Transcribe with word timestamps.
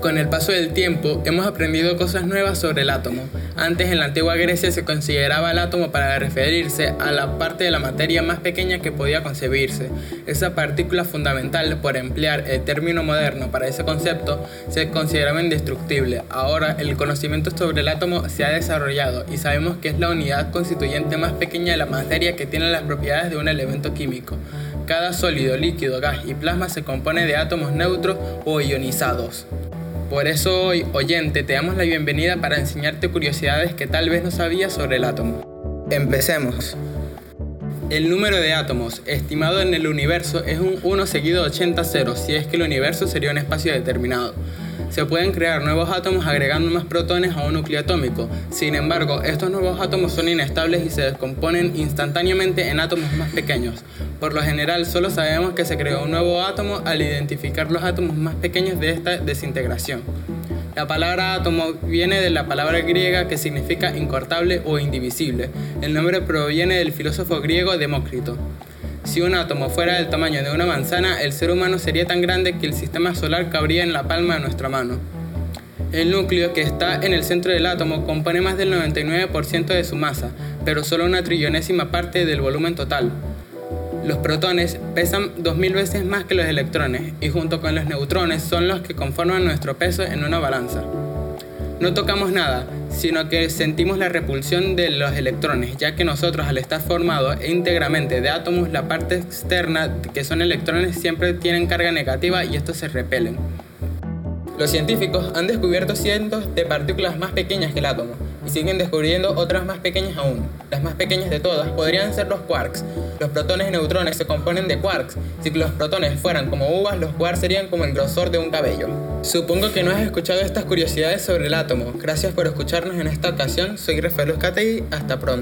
Con 0.00 0.16
el 0.16 0.30
paso 0.30 0.50
del 0.50 0.72
tiempo 0.72 1.22
hemos 1.26 1.46
aprendido 1.46 1.98
cosas 1.98 2.24
nuevas 2.24 2.58
sobre 2.58 2.82
el 2.82 2.90
átomo. 2.90 3.28
Antes 3.54 3.90
en 3.90 3.98
la 3.98 4.06
antigua 4.06 4.34
Grecia 4.34 4.72
se 4.72 4.82
consideraba 4.82 5.50
el 5.50 5.58
átomo 5.58 5.90
para 5.90 6.18
referirse 6.18 6.94
a 6.98 7.12
la 7.12 7.36
parte 7.36 7.64
de 7.64 7.70
la 7.70 7.80
materia 7.80 8.22
más 8.22 8.40
pequeña 8.40 8.78
que 8.78 8.92
podía 8.92 9.22
concebirse. 9.22 9.90
Esa 10.26 10.54
partícula 10.54 11.04
fundamental, 11.04 11.76
por 11.82 11.98
emplear 11.98 12.44
el 12.48 12.64
término 12.64 13.02
moderno 13.02 13.50
para 13.50 13.68
ese 13.68 13.84
concepto, 13.84 14.42
se 14.70 14.88
consideraba 14.88 15.42
indestructible. 15.42 16.22
Ahora 16.30 16.76
el 16.78 16.96
conocimiento 16.96 17.50
sobre 17.54 17.82
el 17.82 17.88
átomo 17.88 18.26
se 18.30 18.46
ha 18.46 18.52
desarrollado 18.52 19.26
y 19.30 19.36
sabemos 19.36 19.76
que 19.82 19.90
es 19.90 19.98
la 19.98 20.08
unidad 20.08 20.50
constituyente 20.50 21.18
más 21.18 21.32
pequeña 21.32 21.72
de 21.72 21.78
la 21.78 21.86
materia 21.86 22.36
que 22.36 22.46
tiene 22.46 22.70
las 22.70 22.82
propiedades 22.82 23.30
de 23.30 23.36
un 23.36 23.48
elemento 23.48 23.92
químico. 23.92 24.38
Cada 24.86 25.12
sólido, 25.12 25.58
líquido, 25.58 26.00
gas 26.00 26.20
y 26.26 26.32
plasma 26.32 26.70
se 26.70 26.84
compone 26.84 27.26
de 27.26 27.36
átomos 27.36 27.72
neutros 27.72 28.16
o 28.46 28.62
ionizados. 28.62 29.46
Por 30.10 30.26
eso 30.26 30.64
hoy, 30.64 30.84
oyente, 30.92 31.44
te 31.44 31.52
damos 31.52 31.76
la 31.76 31.84
bienvenida 31.84 32.38
para 32.38 32.58
enseñarte 32.58 33.08
curiosidades 33.08 33.74
que 33.74 33.86
tal 33.86 34.10
vez 34.10 34.24
no 34.24 34.32
sabías 34.32 34.72
sobre 34.72 34.96
el 34.96 35.04
átomo. 35.04 35.86
Empecemos. 35.88 36.76
El 37.90 38.08
número 38.08 38.36
de 38.36 38.54
átomos 38.54 39.02
estimado 39.06 39.60
en 39.60 39.74
el 39.74 39.86
universo 39.86 40.44
es 40.44 40.60
un 40.60 40.78
1 40.82 41.06
seguido 41.06 41.42
de 41.42 41.50
80 41.50 41.84
ceros, 41.84 42.20
si 42.20 42.34
es 42.34 42.46
que 42.46 42.56
el 42.56 42.62
universo 42.62 43.06
sería 43.06 43.30
un 43.30 43.38
espacio 43.38 43.72
determinado 43.72 44.34
se 44.90 45.06
pueden 45.06 45.32
crear 45.32 45.62
nuevos 45.62 45.88
átomos 45.90 46.26
agregando 46.26 46.70
más 46.70 46.84
protones 46.84 47.36
a 47.36 47.44
un 47.44 47.54
núcleo 47.54 47.80
atómico. 47.80 48.28
Sin 48.50 48.74
embargo, 48.74 49.22
estos 49.22 49.50
nuevos 49.50 49.80
átomos 49.80 50.12
son 50.12 50.28
inestables 50.28 50.84
y 50.84 50.90
se 50.90 51.02
descomponen 51.02 51.76
instantáneamente 51.76 52.68
en 52.68 52.80
átomos 52.80 53.12
más 53.12 53.30
pequeños. 53.30 53.76
Por 54.18 54.34
lo 54.34 54.42
general, 54.42 54.86
solo 54.86 55.10
sabemos 55.10 55.54
que 55.54 55.64
se 55.64 55.78
creó 55.78 56.02
un 56.02 56.10
nuevo 56.10 56.42
átomo 56.42 56.82
al 56.84 57.00
identificar 57.00 57.70
los 57.70 57.84
átomos 57.84 58.16
más 58.16 58.34
pequeños 58.34 58.80
de 58.80 58.90
esta 58.90 59.18
desintegración. 59.18 60.02
La 60.80 60.86
palabra 60.86 61.34
átomo 61.34 61.74
viene 61.82 62.22
de 62.22 62.30
la 62.30 62.46
palabra 62.46 62.80
griega 62.80 63.28
que 63.28 63.36
significa 63.36 63.94
incortable 63.94 64.62
o 64.64 64.78
indivisible. 64.78 65.50
El 65.82 65.92
nombre 65.92 66.22
proviene 66.22 66.76
del 66.76 66.92
filósofo 66.92 67.42
griego 67.42 67.76
Demócrito. 67.76 68.38
Si 69.04 69.20
un 69.20 69.34
átomo 69.34 69.68
fuera 69.68 69.96
del 69.96 70.08
tamaño 70.08 70.42
de 70.42 70.50
una 70.50 70.64
manzana, 70.64 71.20
el 71.20 71.34
ser 71.34 71.50
humano 71.50 71.78
sería 71.78 72.06
tan 72.06 72.22
grande 72.22 72.56
que 72.56 72.64
el 72.64 72.72
sistema 72.72 73.14
solar 73.14 73.50
cabría 73.50 73.82
en 73.82 73.92
la 73.92 74.04
palma 74.04 74.36
de 74.36 74.40
nuestra 74.40 74.70
mano. 74.70 74.98
El 75.92 76.10
núcleo, 76.10 76.54
que 76.54 76.62
está 76.62 76.94
en 76.94 77.12
el 77.12 77.24
centro 77.24 77.52
del 77.52 77.66
átomo, 77.66 78.06
compone 78.06 78.40
más 78.40 78.56
del 78.56 78.72
99% 78.72 79.66
de 79.66 79.84
su 79.84 79.96
masa, 79.96 80.30
pero 80.64 80.82
solo 80.82 81.04
una 81.04 81.22
trillonésima 81.22 81.90
parte 81.90 82.24
del 82.24 82.40
volumen 82.40 82.74
total. 82.74 83.12
Los 84.04 84.18
protones 84.18 84.78
pesan 84.94 85.30
2000 85.42 85.72
veces 85.74 86.04
más 86.04 86.24
que 86.24 86.34
los 86.34 86.46
electrones 86.46 87.12
y 87.20 87.28
junto 87.28 87.60
con 87.60 87.74
los 87.74 87.84
neutrones 87.84 88.42
son 88.42 88.66
los 88.66 88.80
que 88.80 88.94
conforman 88.94 89.44
nuestro 89.44 89.76
peso 89.76 90.02
en 90.02 90.24
una 90.24 90.38
balanza. 90.38 90.82
No 91.80 91.92
tocamos 91.94 92.32
nada, 92.32 92.66
sino 92.90 93.28
que 93.28 93.48
sentimos 93.50 93.98
la 93.98 94.08
repulsión 94.08 94.74
de 94.74 94.90
los 94.90 95.12
electrones, 95.16 95.76
ya 95.76 95.96
que 95.96 96.04
nosotros 96.04 96.46
al 96.46 96.58
estar 96.58 96.80
formados 96.80 97.36
íntegramente 97.46 98.20
de 98.20 98.30
átomos, 98.30 98.70
la 98.70 98.88
parte 98.88 99.16
externa, 99.16 99.94
que 100.12 100.24
son 100.24 100.42
electrones, 100.42 100.96
siempre 100.98 101.34
tienen 101.34 101.66
carga 101.66 101.92
negativa 101.92 102.44
y 102.44 102.56
estos 102.56 102.78
se 102.78 102.88
repelen. 102.88 103.36
Los 104.60 104.72
científicos 104.72 105.32
han 105.34 105.46
descubierto 105.46 105.96
cientos 105.96 106.54
de 106.54 106.66
partículas 106.66 107.16
más 107.16 107.32
pequeñas 107.32 107.72
que 107.72 107.78
el 107.78 107.86
átomo 107.86 108.12
y 108.44 108.50
siguen 108.50 108.76
descubriendo 108.76 109.32
otras 109.34 109.64
más 109.64 109.78
pequeñas 109.78 110.18
aún. 110.18 110.46
Las 110.70 110.82
más 110.82 110.96
pequeñas 110.96 111.30
de 111.30 111.40
todas 111.40 111.70
podrían 111.70 112.12
ser 112.12 112.28
los 112.28 112.40
quarks. 112.40 112.84
Los 113.18 113.30
protones 113.30 113.68
y 113.68 113.70
neutrones 113.70 114.18
se 114.18 114.26
componen 114.26 114.68
de 114.68 114.78
quarks. 114.78 115.16
Si 115.42 115.48
los 115.48 115.70
protones 115.70 116.20
fueran 116.20 116.50
como 116.50 116.78
uvas, 116.78 116.98
los 116.98 117.14
quarks 117.14 117.40
serían 117.40 117.68
como 117.68 117.86
el 117.86 117.94
grosor 117.94 118.30
de 118.30 118.36
un 118.36 118.50
cabello. 118.50 118.88
Supongo 119.22 119.72
que 119.72 119.82
no 119.82 119.92
has 119.92 120.02
escuchado 120.02 120.40
estas 120.40 120.66
curiosidades 120.66 121.22
sobre 121.22 121.46
el 121.46 121.54
átomo. 121.54 121.94
Gracias 121.94 122.34
por 122.34 122.46
escucharnos 122.46 122.96
en 122.96 123.06
esta 123.06 123.30
ocasión. 123.30 123.78
Soy 123.78 123.98
Rafael 123.98 124.32
Uzcategui. 124.32 124.84
Hasta 124.90 125.18
pronto. 125.18 125.38